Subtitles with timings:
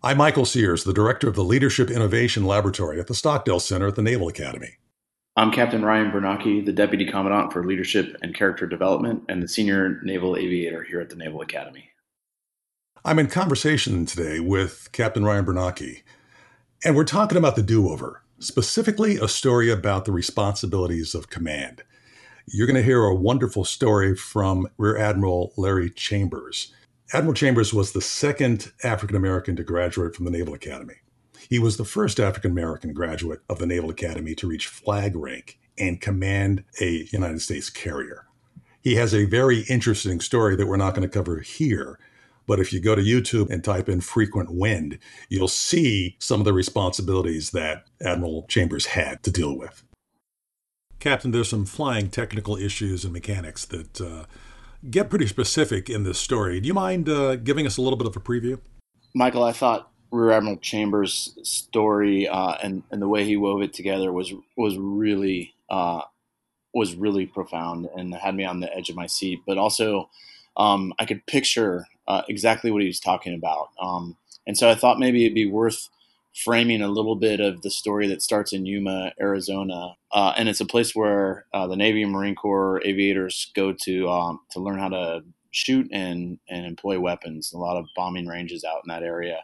[0.00, 3.96] I'm Michael Sears, the director of the Leadership Innovation Laboratory at the Stockdale Center at
[3.96, 4.76] the Naval Academy.
[5.34, 10.00] I'm Captain Ryan Bernacki, the Deputy Commandant for Leadership and Character Development and the Senior
[10.04, 11.90] Naval Aviator here at the Naval Academy.
[13.04, 16.02] I'm in conversation today with Captain Ryan Bernacki,
[16.84, 21.82] and we're talking about the do over, specifically a story about the responsibilities of command.
[22.46, 26.72] You're going to hear a wonderful story from Rear Admiral Larry Chambers.
[27.12, 30.96] Admiral Chambers was the second African American to graduate from the Naval Academy.
[31.48, 35.58] He was the first African American graduate of the Naval Academy to reach flag rank
[35.78, 38.26] and command a United States carrier.
[38.82, 41.98] He has a very interesting story that we're not going to cover here.
[42.46, 44.98] But if you go to YouTube and type in frequent wind,
[45.30, 49.82] you'll see some of the responsibilities that Admiral Chambers had to deal with.
[50.98, 54.24] Captain, there's some flying technical issues and mechanics that uh,
[54.90, 56.60] get pretty specific in this story.
[56.60, 58.60] Do you mind uh, giving us a little bit of a preview?
[59.14, 63.72] Michael, I thought Rear Admiral Chambers' story uh, and and the way he wove it
[63.72, 66.02] together was was really uh,
[66.72, 69.40] was really profound and had me on the edge of my seat.
[69.46, 70.08] But also,
[70.56, 74.74] um, I could picture uh, exactly what he was talking about, um, and so I
[74.74, 75.88] thought maybe it'd be worth
[76.34, 80.60] framing a little bit of the story that starts in Yuma, Arizona, uh, and it's
[80.60, 84.78] a place where uh, the Navy and Marine Corps aviators go to um, to learn
[84.78, 87.52] how to shoot and and employ weapons.
[87.52, 89.42] A lot of bombing ranges out in that area.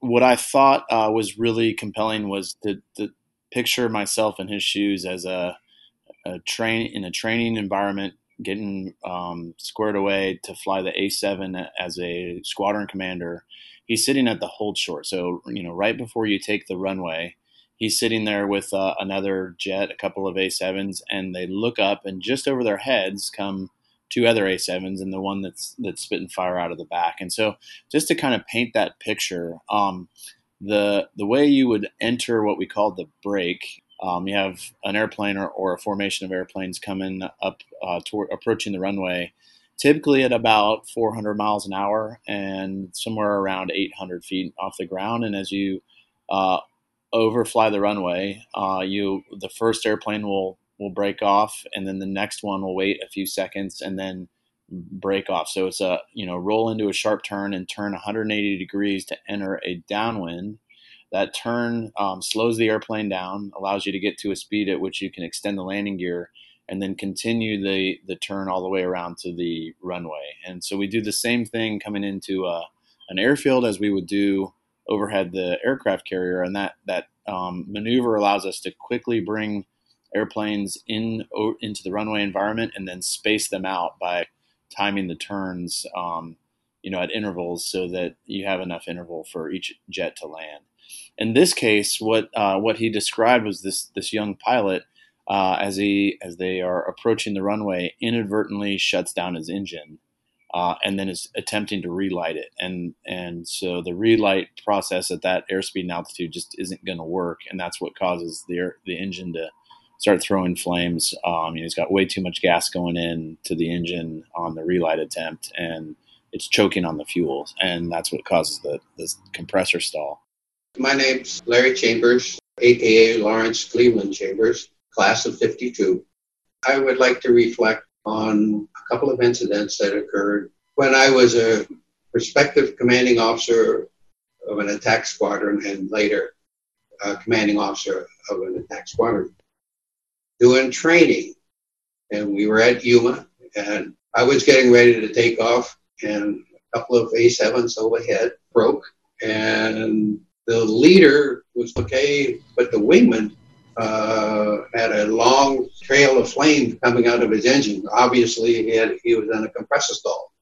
[0.00, 3.10] What I thought uh, was really compelling was to, to,
[3.52, 5.58] picture myself in his shoes as a,
[6.24, 11.98] a train in a training environment, getting um, squared away to fly the A7 as
[11.98, 13.44] a squadron commander
[13.90, 15.04] he's sitting at the hold short.
[15.04, 17.34] So, you know, right before you take the runway,
[17.74, 22.06] he's sitting there with uh, another jet, a couple of A7s, and they look up,
[22.06, 23.70] and just over their heads come
[24.08, 27.16] two other A7s and the one that's that's spitting fire out of the back.
[27.18, 27.56] And so,
[27.90, 30.08] just to kind of paint that picture, um,
[30.60, 33.82] the the way you would enter what we call the break.
[34.02, 38.30] Um, you have an airplane or, or, a formation of airplanes coming up uh, toward
[38.32, 39.34] approaching the runway,
[39.80, 45.24] typically at about 400 miles an hour and somewhere around 800 feet off the ground.
[45.24, 45.82] And as you
[46.28, 46.58] uh,
[47.12, 52.06] overfly the runway, uh, you the first airplane will will break off, and then the
[52.06, 54.28] next one will wait a few seconds and then
[54.70, 55.48] break off.
[55.48, 59.16] So it's a you know roll into a sharp turn and turn 180 degrees to
[59.28, 60.58] enter a downwind.
[61.12, 64.80] That turn um, slows the airplane down, allows you to get to a speed at
[64.80, 66.30] which you can extend the landing gear
[66.70, 70.36] and then continue the the turn all the way around to the runway.
[70.46, 72.64] And so we do the same thing coming into uh,
[73.10, 74.54] an airfield as we would do
[74.88, 79.66] overhead the aircraft carrier, and that that um, maneuver allows us to quickly bring
[80.14, 84.26] airplanes in o- into the runway environment and then space them out by
[84.74, 86.36] timing the turns, um,
[86.82, 90.64] you know, at intervals so that you have enough interval for each jet to land.
[91.18, 94.84] In this case, what uh, what he described was this this young pilot
[95.30, 99.98] uh, as he as they are approaching the runway, inadvertently shuts down his engine,
[100.52, 105.22] uh, and then is attempting to relight it, and and so the relight process at
[105.22, 108.76] that airspeed and altitude just isn't going to work, and that's what causes the air,
[108.84, 109.48] the engine to
[110.00, 111.14] start throwing flames.
[111.24, 114.56] Um, you know, he's got way too much gas going in to the engine on
[114.56, 115.94] the relight attempt, and
[116.32, 120.26] it's choking on the fuel, and that's what causes the, the compressor stall.
[120.76, 126.04] My name's Larry Chambers, aka Lawrence Cleveland Chambers class of 52.
[126.66, 131.36] I would like to reflect on a couple of incidents that occurred when I was
[131.36, 131.66] a
[132.12, 133.88] prospective commanding officer
[134.48, 136.34] of an attack squadron and later
[137.04, 139.34] a commanding officer of an attack squadron
[140.38, 141.34] doing training.
[142.10, 143.26] And we were at Yuma
[143.56, 146.42] and I was getting ready to take off and
[146.74, 148.84] a couple of A7s overhead broke
[149.22, 153.36] and the leader was okay, but the wingman
[153.80, 157.82] uh, had a long trail of flame coming out of his engine.
[157.90, 160.32] Obviously, he, had, he was in a compressor stall.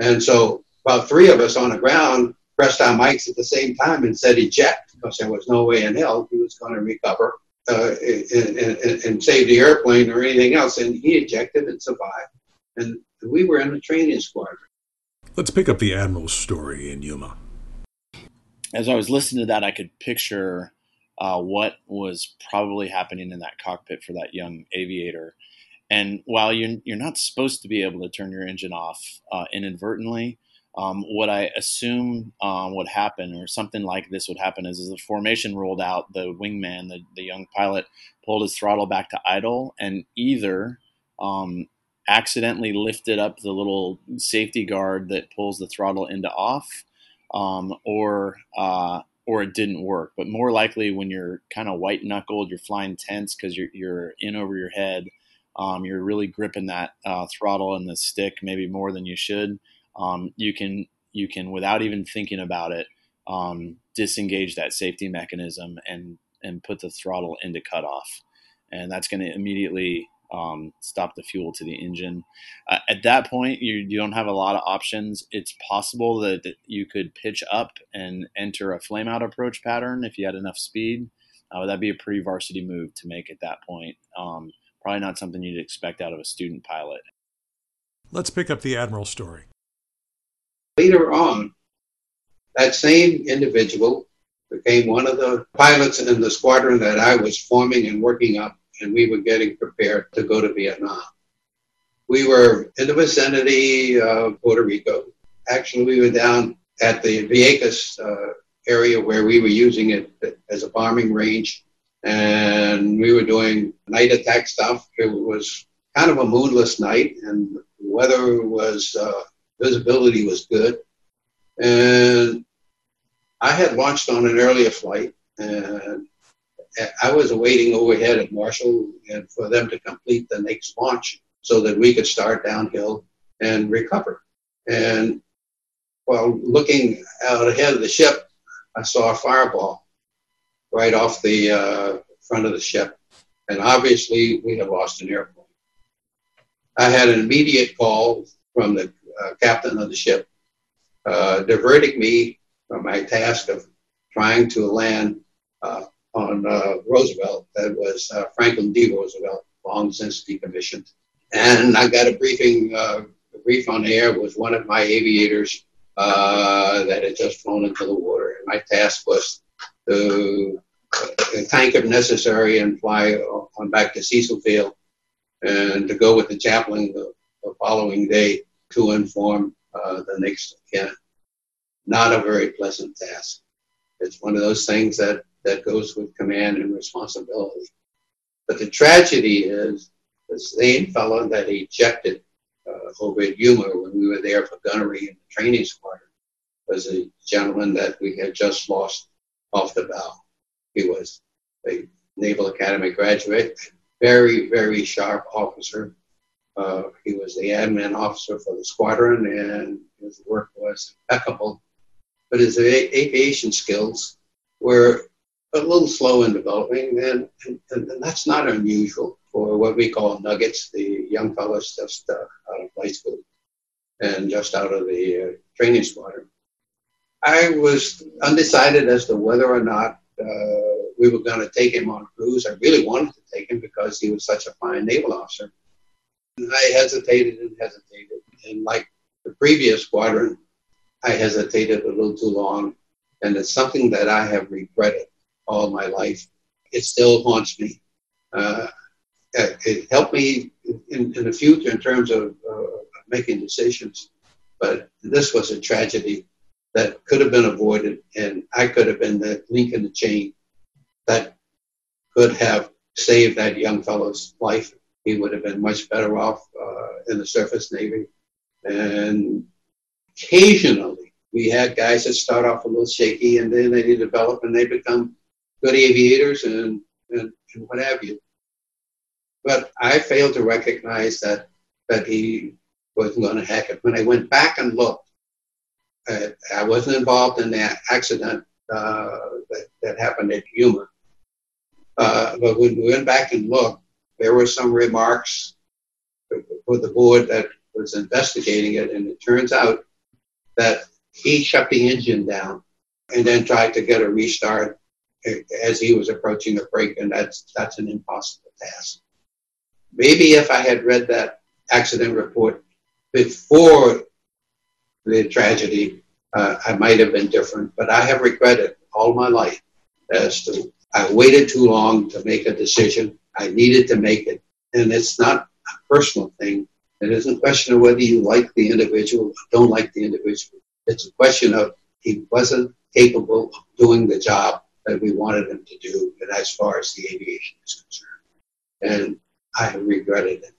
[0.00, 3.74] And so about three of us on the ground pressed our mics at the same
[3.74, 6.80] time and said eject because there was no way in hell he was going to
[6.80, 7.34] recover
[7.68, 10.78] uh, and, and, and, save the airplane or anything else.
[10.78, 12.30] And he ejected and survived.
[12.76, 12.98] And
[13.28, 14.58] we were in the training squadron.
[15.36, 17.36] Let's pick up the Admiral's story in Yuma.
[18.72, 20.72] As I was listening to that, I could picture
[21.20, 25.34] uh, what was probably happening in that cockpit for that young aviator.
[25.90, 29.44] And while you're, you're not supposed to be able to turn your engine off uh,
[29.52, 30.38] inadvertently,
[30.78, 34.88] um, what I assume um, would happen, or something like this would happen, is as
[34.88, 37.86] the formation rolled out, the wingman, the, the young pilot,
[38.24, 40.78] pulled his throttle back to idle and either
[41.20, 41.66] um,
[42.08, 46.84] accidentally lifted up the little safety guard that pulls the throttle into off,
[47.34, 50.12] um, or uh, or it didn't work.
[50.16, 54.14] But more likely when you're kind of white knuckled, you're flying tense because you're you're
[54.18, 55.04] in over your head.
[55.56, 59.58] Um, you're really gripping that uh, throttle and the stick maybe more than you should.
[59.96, 62.86] Um, you can you can without even thinking about it
[63.26, 68.22] um, disengage that safety mechanism and and put the throttle into cutoff,
[68.72, 72.22] and that's going to immediately um, stop the fuel to the engine.
[72.68, 75.26] Uh, at that point, you, you don't have a lot of options.
[75.30, 80.04] It's possible that, that you could pitch up and enter a flame out approach pattern
[80.04, 81.10] if you had enough speed.
[81.52, 83.96] Uh, that'd be a pretty varsity move to make at that point.
[84.16, 87.00] Um, probably not something you'd expect out of a student pilot.
[88.12, 89.44] Let's pick up the Admiral story.
[90.76, 91.52] Later on,
[92.56, 94.06] that same individual
[94.50, 98.56] became one of the pilots in the squadron that I was forming and working up
[98.80, 101.02] and we were getting prepared to go to Vietnam.
[102.08, 105.04] We were in the vicinity of Puerto Rico.
[105.48, 108.32] Actually, we were down at the Vieques uh,
[108.66, 110.10] area where we were using it
[110.48, 111.64] as a bombing range,
[112.04, 114.88] and we were doing night attack stuff.
[114.98, 115.66] It was
[115.96, 119.22] kind of a moonless night, and the weather was uh,
[119.60, 120.78] visibility was good,
[121.62, 122.44] and
[123.40, 126.06] I had launched on an earlier flight, and
[127.02, 131.60] I was waiting overhead at marshal and for them to complete the next launch so
[131.62, 133.04] that we could start downhill
[133.40, 134.22] and recover.
[134.68, 135.20] And
[136.04, 138.28] while looking out ahead of the ship,
[138.76, 139.86] I saw a fireball
[140.72, 142.96] right off the uh, front of the ship.
[143.48, 145.46] And obviously, we had lost an airplane.
[146.78, 150.28] I had an immediate call from the uh, captain of the ship,
[151.04, 152.38] uh, diverting me
[152.68, 153.66] from my task of
[154.12, 155.20] trying to land
[155.62, 155.84] uh,
[156.20, 158.94] on uh, Roosevelt that was uh, Franklin D.
[158.94, 160.90] Roosevelt, long since decommissioned.
[161.32, 163.02] And I got a briefing, uh,
[163.34, 165.64] a brief on air with one of my aviators
[165.96, 168.36] uh, that had just flown into the water.
[168.38, 169.42] And my task was
[169.88, 170.60] to
[170.96, 174.74] uh, tank if necessary and fly on back to Cecil Field
[175.42, 177.12] and to go with the chaplain the,
[177.44, 180.96] the following day to inform uh, the next lieutenant.
[181.86, 183.40] Not a very pleasant task.
[184.00, 187.66] It's one of those things that that goes with command and responsibility.
[188.46, 189.90] But the tragedy is
[190.28, 192.22] the same fellow that ejected
[192.68, 196.10] uh, over at Yuma when we were there for gunnery in the training squadron
[196.70, 199.08] was a gentleman that we had just lost
[199.52, 200.12] off the bow.
[200.74, 201.20] He was
[201.68, 203.58] a Naval Academy graduate,
[204.00, 205.96] very, very sharp officer.
[206.56, 211.60] Uh, he was the admin officer for the squadron, and his work was impeccable.
[212.30, 214.18] But his aviation skills
[214.60, 215.09] were
[215.54, 220.20] a little slow in developing, and, and, and, that's not unusual for what we call
[220.20, 223.18] nuggets, the young fellows just uh, out of high school
[224.00, 226.28] and just out of the uh, training squadron.
[227.22, 231.90] I was undecided as to whether or not uh, we were going to take him
[231.90, 232.46] on a cruise.
[232.46, 235.52] I really wanted to take him because he was such a fine naval officer.
[236.38, 238.18] And I hesitated and hesitated.
[238.46, 238.86] And like
[239.24, 240.38] the previous squadron,
[241.04, 242.74] I hesitated a little too long.
[243.22, 245.06] And it's something that I have regretted
[245.50, 246.26] all my life.
[246.72, 247.82] It still haunts me.
[248.32, 248.68] Uh,
[249.34, 250.52] it helped me
[250.88, 252.62] in, in, the future in terms of uh,
[253.08, 254.10] making decisions.
[254.60, 256.26] But this was a tragedy
[256.74, 260.34] that could have been avoided, and I could have been the link in the chain
[261.06, 261.36] that
[262.16, 264.72] could have saved that young fellow's life.
[265.04, 268.06] He would have been much better off uh, in the surface navy.
[268.64, 269.44] And
[270.16, 274.54] occasionally, we had guys that start off a little shaky, and then they develop and
[274.54, 275.16] they become
[275.62, 278.20] good aviators and, and, and what have you.
[279.44, 281.48] But I failed to recognize that
[281.88, 282.54] that he
[282.94, 283.80] wasn't going to hack it.
[283.82, 285.10] When I went back and looked,
[286.08, 289.18] uh, I wasn't involved in that accident uh,
[289.50, 290.88] that, that happened at Yuma.
[291.98, 293.82] Uh, but when we went back and looked,
[294.18, 295.54] there were some remarks
[296.64, 299.84] for the board that was investigating it, and it turns out
[300.56, 302.62] that he shut the engine down
[303.14, 304.78] and then tried to get a restart
[305.62, 309.00] as he was approaching a break, and that's that's an impossible task.
[309.92, 312.64] Maybe if I had read that accident report
[313.12, 314.04] before
[315.04, 316.02] the tragedy,
[316.34, 317.72] uh, I might have been different.
[317.76, 319.60] But I have regretted all my life
[320.12, 323.18] as to I waited too long to make a decision.
[323.38, 324.42] I needed to make it,
[324.74, 326.66] and it's not a personal thing.
[327.00, 330.60] It isn't a question of whether you like the individual or don't like the individual.
[330.86, 335.64] It's a question of he wasn't capable of doing the job that we wanted him
[335.66, 338.20] to do, and as far as the aviation is concerned.
[338.82, 339.20] And
[339.56, 340.54] I regretted it.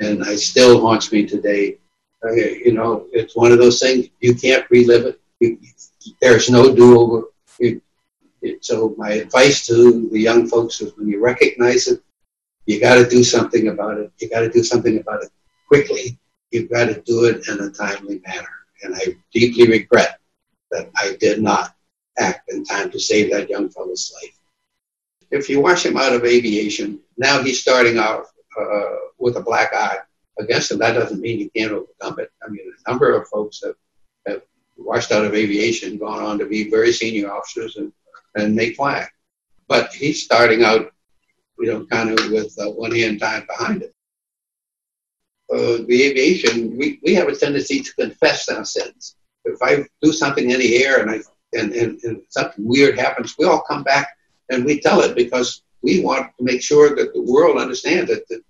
[0.00, 1.78] And it still haunts me today.
[2.24, 5.20] Uh, you know, it's one of those things, you can't relive it.
[5.40, 5.58] You,
[6.20, 7.24] there's no do-over.
[7.58, 7.82] It,
[8.42, 12.00] it, so my advice to the young folks is when you recognize it,
[12.66, 14.10] you got to do something about it.
[14.18, 15.30] You got to do something about it
[15.68, 16.18] quickly.
[16.50, 18.48] You've got to do it in a timely manner.
[18.82, 20.18] And I deeply regret
[20.70, 21.75] that I did not
[22.18, 24.36] act in time to save that young fellow's life.
[25.30, 28.26] If you watch him out of aviation, now he's starting out
[28.60, 29.98] uh, with a black eye
[30.38, 30.78] against him.
[30.78, 32.30] That doesn't mean you can't overcome it.
[32.44, 33.74] I mean, a number of folks have,
[34.26, 34.42] have
[34.76, 37.92] washed out of aviation, gone on to be very senior officers and,
[38.36, 39.08] and make flag.
[39.68, 40.92] But he's starting out,
[41.58, 43.92] you know, kind of with uh, one hand tied behind it.
[45.52, 49.16] Uh, the aviation, we, we have a tendency to confess our sins.
[49.44, 51.20] If I do something in the air and I
[51.56, 54.08] and, and, and something weird happens, we all come back
[54.50, 58.42] and we tell it because we want to make sure that the world understands that,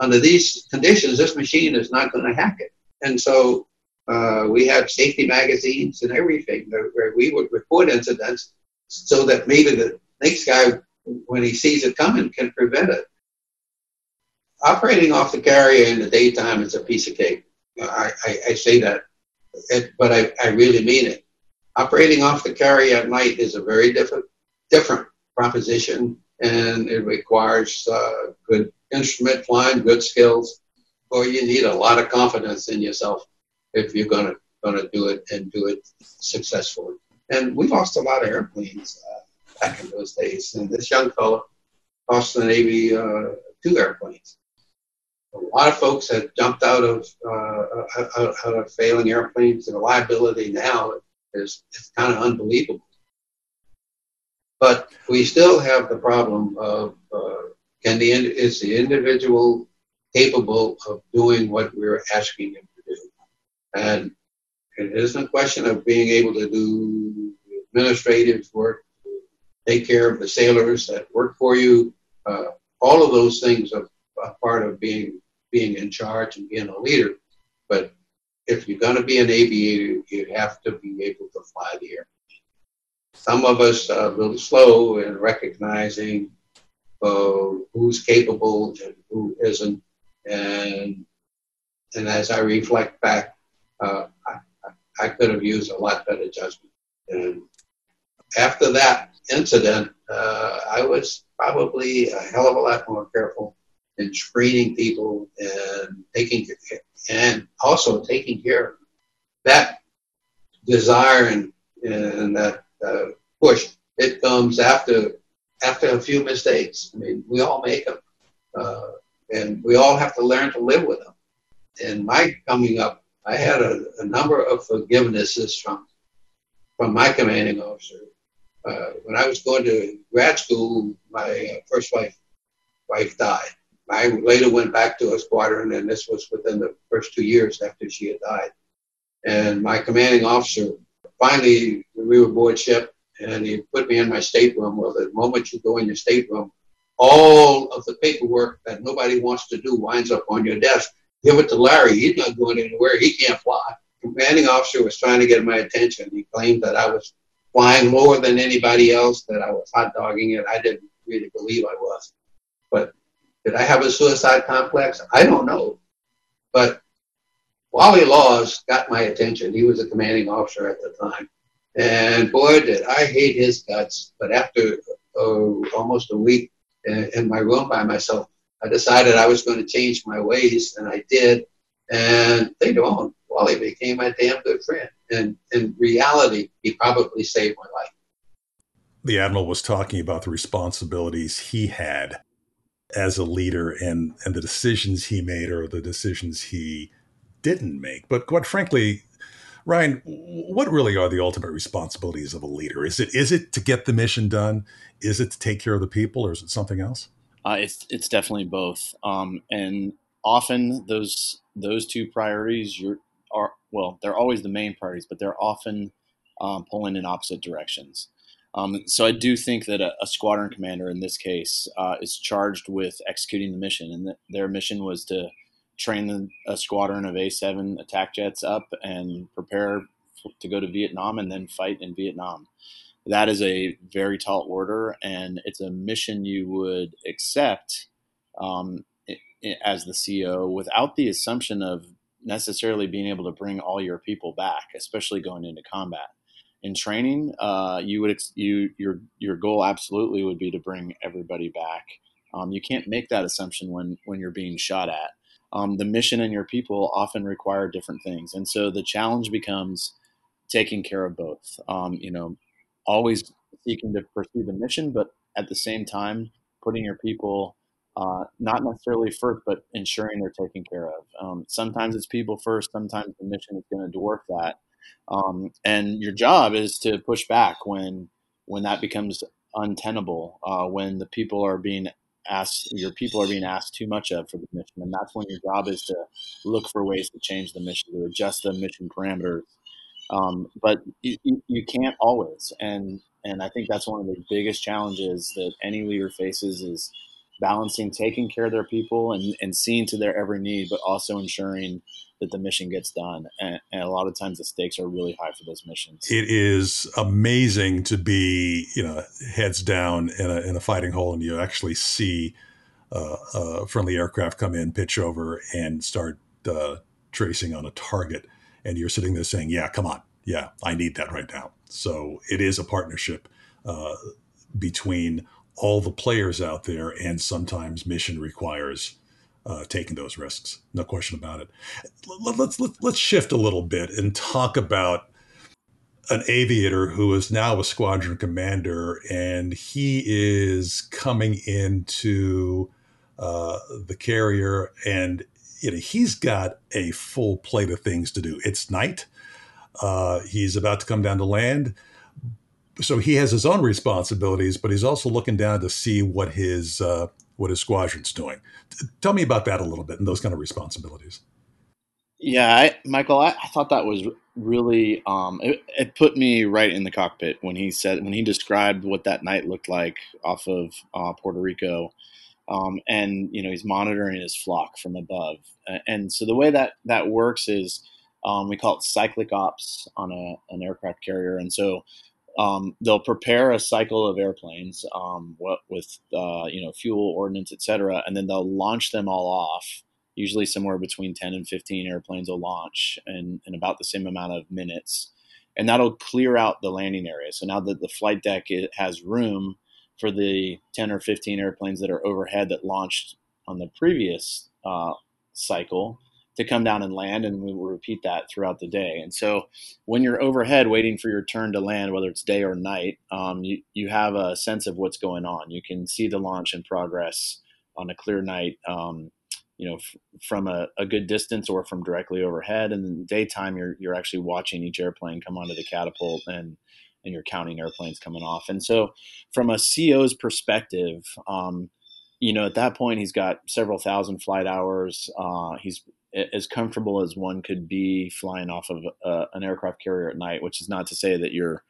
[0.00, 2.72] under these conditions, this machine is not going to hack it.
[3.02, 3.66] And so
[4.06, 8.52] uh, we had safety magazines and everything where we would report incidents
[8.86, 10.78] so that maybe the next guy,
[11.26, 13.04] when he sees it coming, can prevent it.
[14.62, 17.44] Operating off the carrier in the daytime is a piece of cake.
[17.80, 19.02] I, I, I say that,
[19.70, 21.24] it, but I, I really mean it.
[21.76, 24.24] Operating off the carrier at night is a very different,
[24.70, 25.06] different
[25.36, 30.60] proposition, and it requires uh, good instrument flying, good skills,
[31.10, 33.24] or you need a lot of confidence in yourself
[33.74, 34.34] if you're gonna
[34.64, 36.96] gonna do it and do it successfully.
[37.30, 39.20] And we lost a lot of airplanes uh,
[39.60, 40.54] back in those days.
[40.54, 41.44] And this young fellow
[42.10, 44.38] lost the Navy uh, two airplanes.
[45.34, 49.66] A lot of folks had jumped out of uh, out, out, of failing airplanes.
[49.66, 50.94] The reliability now
[51.38, 51.62] is,
[51.96, 52.84] kind of unbelievable.
[54.60, 57.34] But we still have the problem of uh,
[57.84, 59.68] can the is the individual
[60.14, 63.10] capable of doing what we're asking him to do?
[63.74, 64.10] And
[64.76, 67.34] it isn't a question of being able to do
[67.68, 68.84] administrative work,
[69.66, 71.94] take care of the sailors that work for you.
[72.26, 72.44] Uh,
[72.80, 73.88] all of those things are,
[74.22, 77.14] are part of being being in charge and being a leader.
[78.48, 81.90] If you're going to be an aviator, you have to be able to fly the
[81.90, 82.06] airplane.
[83.12, 86.30] Some of us are a little slow in recognizing
[87.02, 89.82] uh, who's capable and who isn't.
[90.28, 91.04] And,
[91.94, 93.36] and as I reflect back,
[93.80, 94.38] uh, I,
[94.98, 96.72] I could have used a lot better judgment.
[97.08, 97.42] And
[98.36, 103.56] after that incident, uh, I was probably a hell of a lot more careful
[103.98, 106.46] in screening people and taking
[107.08, 108.74] and also taking care of
[109.44, 109.78] that
[110.66, 113.06] desire and, and that uh,
[113.40, 113.68] push.
[113.96, 115.12] It comes after
[115.62, 116.92] after a few mistakes.
[116.94, 117.98] I mean, we all make them,
[118.56, 118.90] uh,
[119.32, 121.14] and we all have to learn to live with them.
[121.80, 125.86] In my coming up, I had a, a number of forgivenesses from
[126.76, 128.04] from my commanding officer.
[128.64, 132.16] Uh, when I was going to grad school, my uh, first wife
[132.88, 133.50] wife died.
[133.90, 137.62] I later went back to a squadron, and this was within the first two years
[137.62, 138.50] after she had died.
[139.24, 140.72] And my commanding officer
[141.18, 144.76] finally, we were aboard ship, and he put me in my stateroom.
[144.76, 146.52] Well, the moment you go in your stateroom,
[146.98, 150.90] all of the paperwork that nobody wants to do winds up on your desk.
[151.24, 151.98] Give it to Larry.
[151.98, 152.98] He's not going anywhere.
[152.98, 153.74] He can't fly.
[154.02, 156.10] Commanding officer was trying to get my attention.
[156.12, 157.14] He claimed that I was
[157.52, 160.44] flying more than anybody else, that I was hot dogging it.
[160.48, 162.12] I didn't really believe I was.
[162.70, 162.92] But
[163.44, 165.00] did I have a suicide complex?
[165.12, 165.78] I don't know.
[166.52, 166.82] But
[167.72, 169.52] Wally Laws got my attention.
[169.52, 171.28] He was a commanding officer at the time.
[171.76, 174.12] And boy, did I hate his guts.
[174.18, 174.78] But after
[175.16, 176.50] uh, almost a week
[176.84, 178.28] in, in my room by myself,
[178.62, 181.44] I decided I was going to change my ways, and I did.
[181.90, 184.88] And later on, Wally became my damn good friend.
[185.10, 187.92] And in reality, he probably saved my life.
[189.04, 192.20] The Admiral was talking about the responsibilities he had
[192.96, 196.90] as a leader and and the decisions he made or the decisions he
[197.42, 198.08] didn't make.
[198.08, 199.02] But quite frankly,
[199.64, 202.86] Ryan, what really are the ultimate responsibilities of a leader?
[202.86, 204.64] Is it is it to get the mission done?
[205.00, 207.08] Is it to take care of the people, or is it something else?
[207.44, 208.94] Uh, it's it's definitely both.
[209.04, 209.92] Um, and
[210.24, 212.98] often those those two priorities you're,
[213.32, 215.92] are well, they're always the main priorities, but they're often
[216.40, 218.08] um, pulling in opposite directions.
[218.54, 222.18] Um, so I do think that a, a squadron commander in this case uh, is
[222.18, 225.28] charged with executing the mission, and th- their mission was to
[225.78, 229.82] train the, a squadron of A-7 attack jets up and prepare
[230.24, 232.46] f- to go to Vietnam and then fight in Vietnam.
[233.06, 237.88] That is a very tall order, and it's a mission you would accept
[238.40, 238.84] um,
[239.64, 241.86] as the CEO without the assumption of
[242.24, 246.08] necessarily being able to bring all your people back, especially going into combat.
[246.62, 250.94] In training, uh, you would ex- you your your goal absolutely would be to bring
[251.02, 251.84] everybody back.
[252.34, 255.10] Um, you can't make that assumption when when you're being shot at.
[255.52, 259.94] Um, the mission and your people often require different things, and so the challenge becomes
[260.48, 261.58] taking care of both.
[261.68, 262.36] Um, you know,
[262.86, 263.32] always
[263.66, 266.30] seeking to pursue the mission, but at the same time
[266.62, 267.56] putting your people
[267.96, 271.04] uh, not necessarily first, but ensuring they're taken care of.
[271.20, 272.70] Um, sometimes it's people first.
[272.72, 274.58] Sometimes the mission is going to dwarf that.
[275.08, 278.08] Um, and your job is to push back when
[278.46, 279.22] when that becomes
[279.54, 281.88] untenable, uh, when the people are being
[282.28, 285.26] asked, your people are being asked too much of for the mission, and that's when
[285.28, 285.94] your job is to
[286.44, 289.42] look for ways to change the mission, to adjust the mission parameters.
[290.10, 294.62] Um, but you, you, can't always, and and I think that's one of the biggest
[294.62, 296.90] challenges that any leader faces is
[297.40, 301.18] balancing taking care of their people and, and seeing to their every need, but also
[301.18, 301.82] ensuring
[302.20, 303.26] that the mission gets done.
[303.40, 306.06] And, and, a lot of times the stakes are really high for those missions.
[306.10, 309.02] It is amazing to be, you know,
[309.34, 312.34] heads down in a, in a fighting hole and you actually see
[312.90, 316.18] uh, a friendly aircraft come in, pitch over, and start
[316.48, 316.76] uh,
[317.12, 318.26] tracing on a target.
[318.64, 320.02] And you're sitting there saying, yeah, come on.
[320.24, 321.52] Yeah, I need that right now.
[321.66, 323.28] So it is a partnership
[323.64, 323.94] uh,
[324.58, 325.26] between
[325.60, 328.96] all the players out there, and sometimes mission requires
[329.46, 330.60] uh, taking those risks.
[330.74, 331.48] No question about it.
[332.06, 335.08] Let's let's shift a little bit and talk about
[336.10, 342.70] an aviator who is now a squadron commander, and he is coming into
[343.18, 345.24] uh, the carrier, and
[345.60, 348.40] you know he's got a full plate of things to do.
[348.44, 349.06] It's night.
[349.80, 351.74] Uh, he's about to come down to land
[352.80, 356.80] so he has his own responsibilities, but he's also looking down to see what his
[356.80, 358.40] uh, what his squadron's doing.
[359.00, 361.20] Tell me about that a little bit and those kind of responsibilities.
[362.20, 364.02] Yeah, I, Michael, I, I, thought that was
[364.34, 368.22] really um, it, it, put me right in the cockpit when he said when he
[368.22, 371.92] described what that night looked like off of uh, Puerto Rico,
[372.48, 375.36] um, and you know he's monitoring his flock from above,
[375.86, 377.88] and so the way that that works is
[378.24, 381.84] um, we call it cyclic ops on a, an aircraft carrier, and so
[382.38, 387.52] um, they'll prepare a cycle of airplanes um, what, with uh, you know fuel, ordnance,
[387.52, 389.82] etc., and then they'll launch them all off.
[390.14, 394.32] Usually, somewhere between ten and fifteen airplanes will launch in, in about the same amount
[394.32, 395.12] of minutes,
[395.56, 397.32] and that'll clear out the landing area.
[397.32, 399.56] So now that the flight deck has room
[399.98, 403.16] for the ten or fifteen airplanes that are overhead that launched
[403.48, 404.92] on the previous uh,
[405.32, 405.98] cycle,
[406.38, 409.00] to come down and land, and we will repeat that throughout the day.
[409.02, 409.48] And so,
[409.84, 413.44] when you're overhead waiting for your turn to land, whether it's day or night, um,
[413.44, 415.50] you you have a sense of what's going on.
[415.50, 417.42] You can see the launch in progress
[417.76, 418.58] on a clear night.
[418.66, 419.10] Um,
[419.56, 422.70] you know, f- from a, a, good distance or from directly overhead.
[422.70, 426.56] And in daytime, you're you're actually watching each airplane come onto the catapult and
[427.04, 428.44] and you're counting airplanes coming off.
[428.48, 428.90] And so,
[429.32, 431.70] from a CO's perspective, um,
[432.20, 435.10] you know, at that point, he's got several thousand flight hours.
[435.18, 435.82] Uh, he's
[436.32, 440.42] as comfortable as one could be flying off of uh, an aircraft carrier at night,
[440.42, 441.62] which is not to say that you're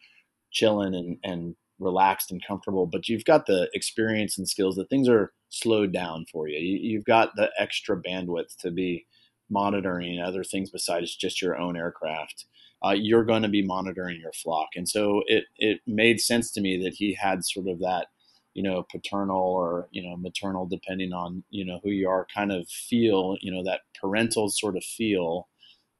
[0.50, 5.08] chilling and, and relaxed and comfortable, but you've got the experience and skills that things
[5.08, 6.58] are slowed down for you.
[6.58, 9.06] you have got the extra bandwidth to be
[9.50, 12.46] monitoring other things besides just your own aircraft.
[12.84, 14.68] Uh, you're going to be monitoring your flock.
[14.76, 18.08] And so it, it made sense to me that he had sort of that
[18.54, 22.50] you know, paternal or, you know, maternal, depending on, you know, who you are, kind
[22.50, 25.48] of feel, you know, that parental sort of feel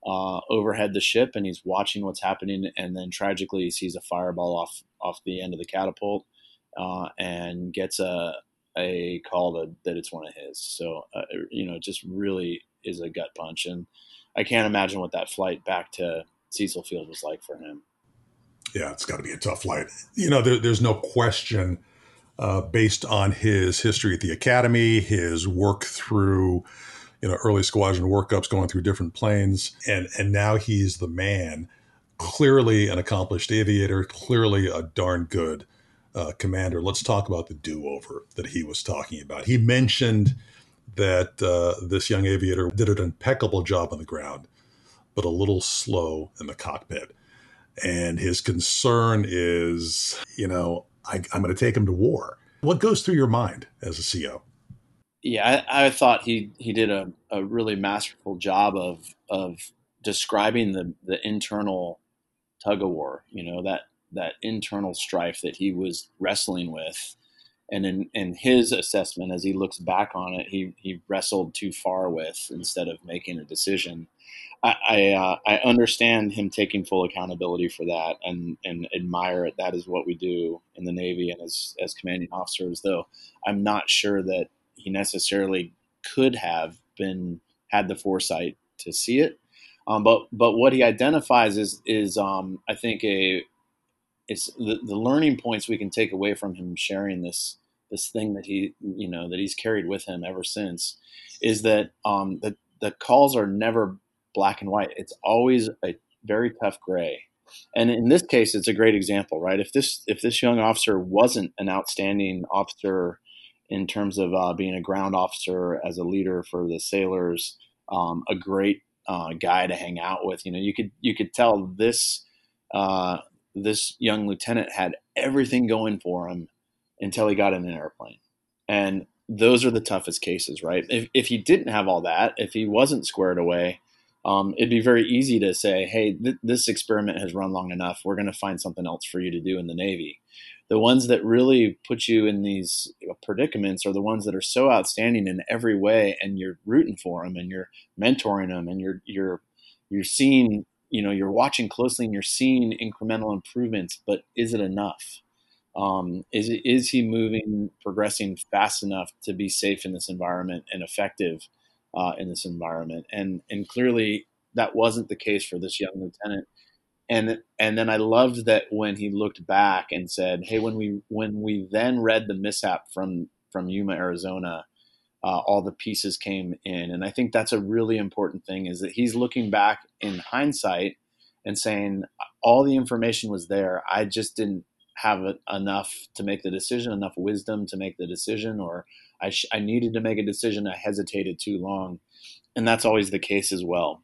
[0.07, 2.71] uh, overhead the ship and he's watching what's happening.
[2.77, 6.25] And then tragically he sees a fireball off, off the end of the catapult
[6.77, 8.35] uh, and gets a,
[8.77, 10.59] a call that, that it's one of his.
[10.59, 13.67] So, uh, you know, it just really is a gut punch.
[13.67, 13.87] And
[14.37, 17.83] I can't imagine what that flight back to Cecil Field was like for him.
[18.75, 19.91] Yeah, it's got to be a tough flight.
[20.15, 21.79] You know, there, there's no question
[22.39, 26.65] uh, based on his history at the academy, his work through
[27.23, 31.69] you know early squadron workups, going through different planes, and and now he's the man.
[32.19, 35.67] Clearly an accomplished aviator, clearly a darn good
[36.17, 36.83] uh, commander.
[36.83, 39.45] Let's talk about the do-over that he was talking about.
[39.45, 40.35] He mentioned
[40.97, 44.49] that uh, this young aviator did an impeccable job on the ground,
[45.15, 47.15] but a little slow in the cockpit.
[47.85, 52.39] And his concern is, you know, I, am going to take him to war.
[52.61, 54.43] What goes through your mind as a CO?
[55.23, 59.59] Yeah, I, I thought he he did a, a really masterful job of of
[60.03, 62.01] describing the the internal
[62.65, 63.25] tug of war.
[63.29, 67.17] You know that that internal strife that he was wrestling with,
[67.71, 71.73] and in, in his assessment, as he looks back on it, he he wrestled too
[71.73, 74.07] far with instead of making a decision.
[74.63, 79.55] I I, uh, I, understand him taking full accountability for that, and and admire it.
[79.59, 82.81] That is what we do in the Navy and as as commanding officers.
[82.81, 83.07] Though
[83.47, 85.73] I'm not sure that he necessarily
[86.15, 89.39] could have been had the foresight to see it.
[89.87, 93.43] Um, but but what he identifies is is um, I think a
[94.29, 97.59] it's the, the learning points we can take away from him sharing this
[97.91, 100.99] this thing that he you know that he's carried with him ever since
[101.41, 103.97] is that um, the the calls are never
[104.39, 104.91] black and white.
[104.97, 107.25] It's always a very tough gray.
[107.75, 109.59] And in this case, it's a great example, right?
[109.59, 113.19] If this if this young officer wasn't an outstanding officer
[113.69, 117.59] in terms of uh, being a ground officer as a leader for the sailors,
[117.91, 120.47] um, a great uh, guy to hang out with.
[120.47, 122.25] You know, you could you could tell this
[122.73, 123.19] uh,
[123.57, 126.47] this young lieutenant had everything going for him
[127.01, 128.21] until he got in an airplane,
[128.69, 130.85] and those are the toughest cases, right?
[130.89, 133.81] If if he didn't have all that, if he wasn't squared away,
[134.25, 138.01] um, it'd be very easy to say, "Hey, th- this experiment has run long enough.
[138.05, 140.21] We're going to find something else for you to do in the Navy."
[140.69, 144.71] the ones that really put you in these predicaments are the ones that are so
[144.71, 147.69] outstanding in every way and you're rooting for them and you're
[148.01, 149.41] mentoring them and you're you're
[149.91, 154.61] you're seeing you know you're watching closely and you're seeing incremental improvements but is it
[154.61, 155.21] enough
[155.77, 160.83] um, is is he moving progressing fast enough to be safe in this environment and
[160.83, 161.49] effective
[161.99, 166.47] uh, in this environment and and clearly that wasn't the case for this young lieutenant
[167.09, 171.01] and and then I loved that when he looked back and said, "Hey, when we
[171.09, 174.67] when we then read the mishap from from Yuma, Arizona,
[175.25, 178.81] uh, all the pieces came in." And I think that's a really important thing is
[178.81, 180.97] that he's looking back in hindsight
[181.47, 182.05] and saying,
[182.43, 183.83] "All the information was there.
[183.91, 184.65] I just didn't
[185.03, 188.87] have enough to make the decision, enough wisdom to make the decision, or
[189.21, 190.67] I, sh- I needed to make a decision.
[190.67, 192.01] I hesitated too long."
[192.57, 194.03] And that's always the case as well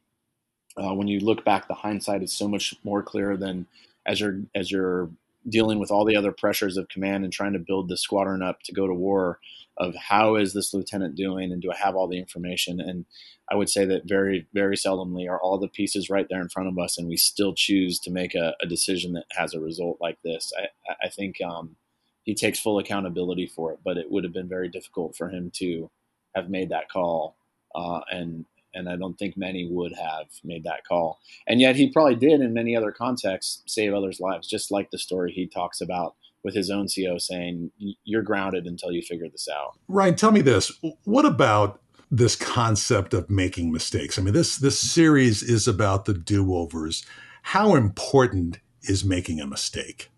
[0.77, 3.67] uh, when you look back, the hindsight is so much more clear than
[4.05, 5.09] as you're as you're
[5.47, 8.61] dealing with all the other pressures of command and trying to build the squadron up
[8.63, 9.39] to go to war.
[9.77, 12.79] Of how is this lieutenant doing, and do I have all the information?
[12.79, 13.05] And
[13.51, 16.69] I would say that very, very seldomly are all the pieces right there in front
[16.69, 19.97] of us, and we still choose to make a, a decision that has a result
[19.99, 20.53] like this.
[20.57, 21.75] I, I think um,
[22.23, 25.51] he takes full accountability for it, but it would have been very difficult for him
[25.55, 25.91] to
[26.33, 27.35] have made that call
[27.75, 31.19] uh, and and I don't think many would have made that call.
[31.47, 34.99] And yet he probably did in many other contexts save others' lives, just like the
[34.99, 37.71] story he talks about with his own CO saying,
[38.03, 39.79] You're grounded until you figure this out.
[39.87, 40.71] Ryan, tell me this.
[41.03, 44.19] What about this concept of making mistakes?
[44.19, 47.05] I mean, this this series is about the do-overs.
[47.41, 50.09] How important is making a mistake?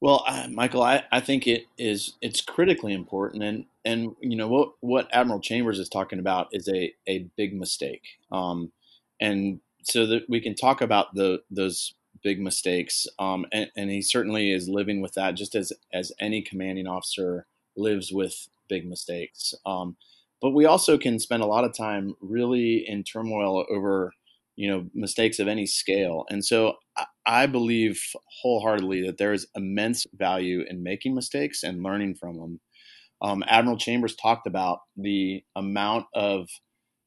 [0.00, 4.48] Well, uh, Michael, I, I think it is it's critically important, and and you know
[4.48, 8.72] what what Admiral Chambers is talking about is a a big mistake, um,
[9.20, 14.00] and so that we can talk about the those big mistakes, um, and, and he
[14.00, 19.54] certainly is living with that, just as as any commanding officer lives with big mistakes.
[19.66, 19.96] Um,
[20.40, 24.12] but we also can spend a lot of time really in turmoil over
[24.56, 26.24] you know mistakes of any scale.
[26.30, 26.76] And so
[27.24, 28.02] i believe
[28.42, 32.60] wholeheartedly that there is immense value in making mistakes and learning from them
[33.22, 36.48] um, admiral chambers talked about the amount of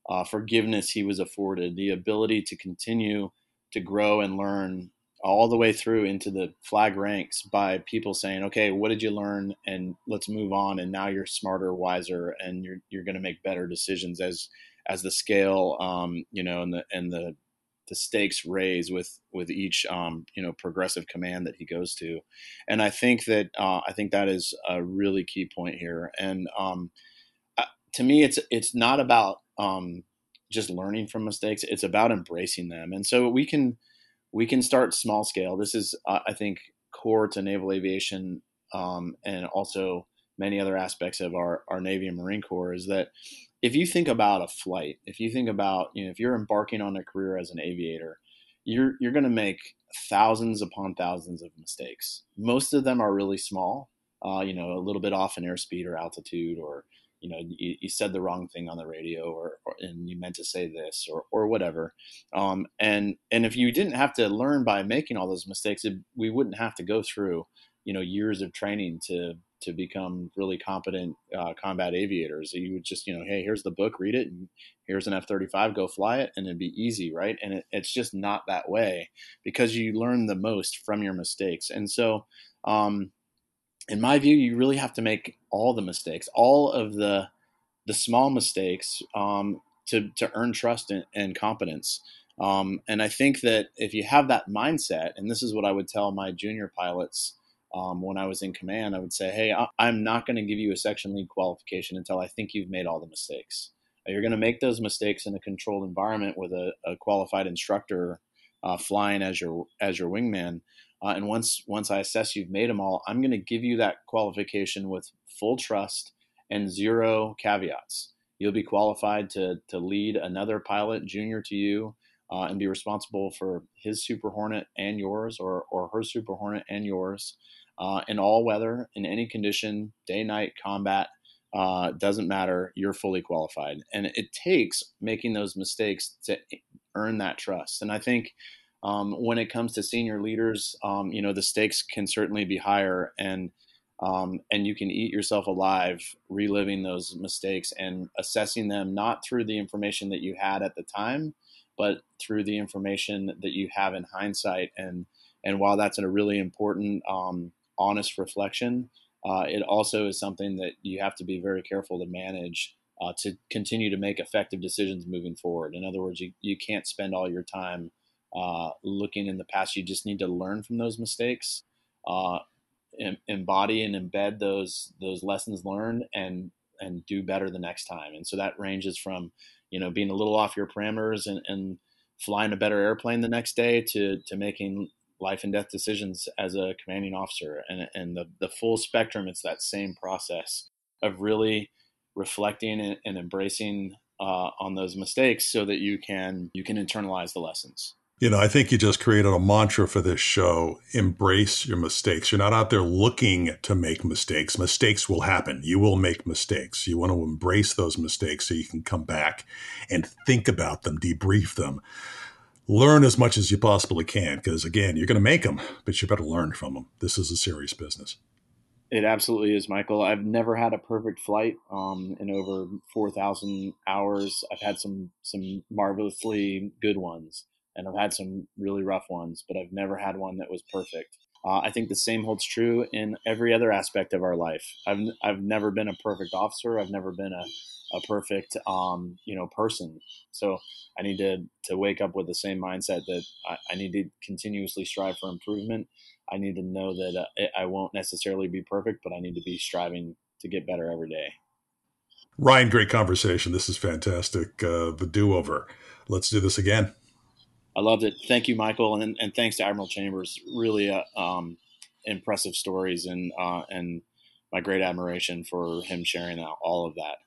[0.10, 3.30] uh, forgiveness he was afforded the ability to continue
[3.74, 4.92] to grow and learn
[5.24, 9.12] all the way through into the flag ranks by people saying okay what did you
[9.12, 9.54] learn?
[9.66, 10.80] And let's move on.
[10.80, 14.48] And now you're smarter wiser and you're, you're going to make better decisions as
[14.88, 17.36] as the scale, um, you know, and the and the
[17.88, 22.20] the stakes raise with with each um, you know progressive command that he goes to,
[22.68, 26.12] and I think that uh, I think that is a really key point here.
[26.20, 26.92] And um,
[27.58, 30.04] uh, to me, it's it's not about um,
[30.52, 32.92] just learning from mistakes; it's about embracing them.
[32.94, 33.78] And so we can
[34.32, 35.58] we can start small scale.
[35.58, 36.60] This is uh, I think
[36.92, 38.42] core to naval aviation
[38.74, 43.10] um, and also many other aspects of our, our Navy and Marine Corps is that
[43.66, 46.82] if you think about a flight, if you think about, you know, if you're embarking
[46.82, 48.20] on a career as an aviator,
[48.64, 49.60] you're you're going to make
[50.08, 52.22] thousands upon thousands of mistakes.
[52.38, 53.90] Most of them are really small,
[54.24, 56.86] uh, you know, a little bit off in airspeed or altitude, or
[57.22, 60.20] you know, you, you said the wrong thing on the radio, or, or, and you
[60.20, 61.96] meant to say this, or or whatever.
[62.36, 65.94] Um, and and if you didn't have to learn by making all those mistakes, it,
[66.16, 67.48] we wouldn't have to go through,
[67.84, 69.34] you know, years of training to
[69.66, 72.54] to become really competent uh, combat aviators.
[72.54, 74.48] You would just, you know, hey, here's the book, read it, and
[74.86, 77.38] here's an F 35, go fly it, and it'd be easy, right?
[77.44, 79.10] And it, it's just not that way
[79.44, 81.70] because you learn the most from your mistakes.
[81.70, 82.26] And so,
[82.64, 83.12] um,
[83.88, 87.30] in my view, you really have to make all the mistakes, all of the
[87.88, 92.02] the small mistakes, um, to to earn trust and, and competence.
[92.40, 95.72] Um, and I think that if you have that mindset, and this is what I
[95.72, 97.36] would tell my junior pilots
[97.76, 100.58] um, when I was in command, I would say, hey, I'm not going to give
[100.58, 103.72] you a section lead qualification until I think you've made all the mistakes.
[104.08, 108.20] You're going to make those mistakes in a controlled environment with a, a qualified instructor
[108.64, 110.62] uh, flying as your as your wingman.
[111.04, 113.78] Uh, and once once I assess you've made them all, I'm going to give you
[113.78, 116.14] that qualification with full trust
[116.50, 118.14] and zero caveats.
[118.40, 121.96] You'll be qualified to to lead another pilot junior to you
[122.32, 126.64] uh, and be responsible for his Super Hornet and yours, or or her Super Hornet
[126.70, 127.38] and yours,
[127.78, 131.08] uh, in all weather, in any condition, day, night, combat.
[131.54, 132.74] Uh, doesn't matter.
[132.76, 136.38] You're fully qualified, and it takes making those mistakes to
[136.96, 137.82] earn that trust.
[137.82, 138.34] And I think
[138.84, 142.58] um, when it comes to senior leaders, um, you know the stakes can certainly be
[142.58, 143.52] higher, and
[144.02, 149.46] um, and you can eat yourself alive reliving those mistakes and assessing them not through
[149.46, 151.34] the information that you had at the time,
[151.78, 154.72] but through the information that you have in hindsight.
[154.78, 155.06] And
[155.44, 158.90] and while that's a really important, um, honest reflection,
[159.26, 163.14] uh, it also is something that you have to be very careful to manage uh,
[163.18, 165.76] to continue to make effective decisions moving forward.
[165.76, 167.92] In other words, you, you can't spend all your time
[168.36, 169.76] uh, looking in the past.
[169.76, 171.64] You just need to learn from those mistakes,
[172.08, 172.40] uh,
[173.00, 178.14] em- embody and embed those those lessons learned, and and do better the next time.
[178.14, 179.32] And so that ranges from
[179.72, 181.78] you know being a little off your parameters and, and
[182.20, 186.56] flying a better airplane the next day to to making life and death decisions as
[186.56, 190.70] a commanding officer and, and the, the full spectrum it's that same process
[191.02, 191.72] of really
[192.16, 197.34] reflecting and, and embracing uh, on those mistakes so that you can you can internalize
[197.34, 197.96] the lessons.
[198.22, 202.32] You know i think you just created a mantra for this show embrace your mistakes.
[202.32, 204.58] You're not out there looking to make mistakes.
[204.58, 205.62] Mistakes will happen.
[205.64, 206.88] You will make mistakes.
[206.88, 209.46] You want to embrace those mistakes so you can come back
[209.90, 211.82] and think about them debrief them
[212.68, 216.02] learn as much as you possibly can because again you're going to make them but
[216.02, 218.18] you better learn from them this is a serious business.
[218.92, 220.02] It absolutely is michael.
[220.02, 224.44] I've never had a perfect flight um, in over 4000 hours.
[224.52, 229.58] I've had some some marvelously good ones and i've had some really rough ones but
[229.58, 233.18] i've never had one that was perfect uh, I think the same holds true in
[233.26, 234.66] every other aspect of our life.
[234.88, 236.80] I've, I've never been a perfect officer.
[236.80, 240.00] I've never been a, a perfect, um, you know, person.
[240.32, 240.58] So
[240.98, 244.06] I need to, to wake up with the same mindset that I, I need to
[244.24, 245.88] continuously strive for improvement.
[246.32, 249.44] I need to know that uh, I won't necessarily be perfect, but I need to
[249.46, 251.28] be striving to get better every day.
[252.40, 253.52] Ryan, great conversation.
[253.52, 254.64] This is fantastic.
[254.64, 255.68] Uh, the do over.
[256.08, 256.94] Let's do this again.
[257.76, 258.16] I loved it.
[258.28, 260.40] Thank you, Michael, and, and thanks to Admiral Chambers.
[260.56, 261.58] Really uh, um,
[262.06, 264.02] impressive stories and uh, and
[264.54, 267.18] my great admiration for him sharing all of that.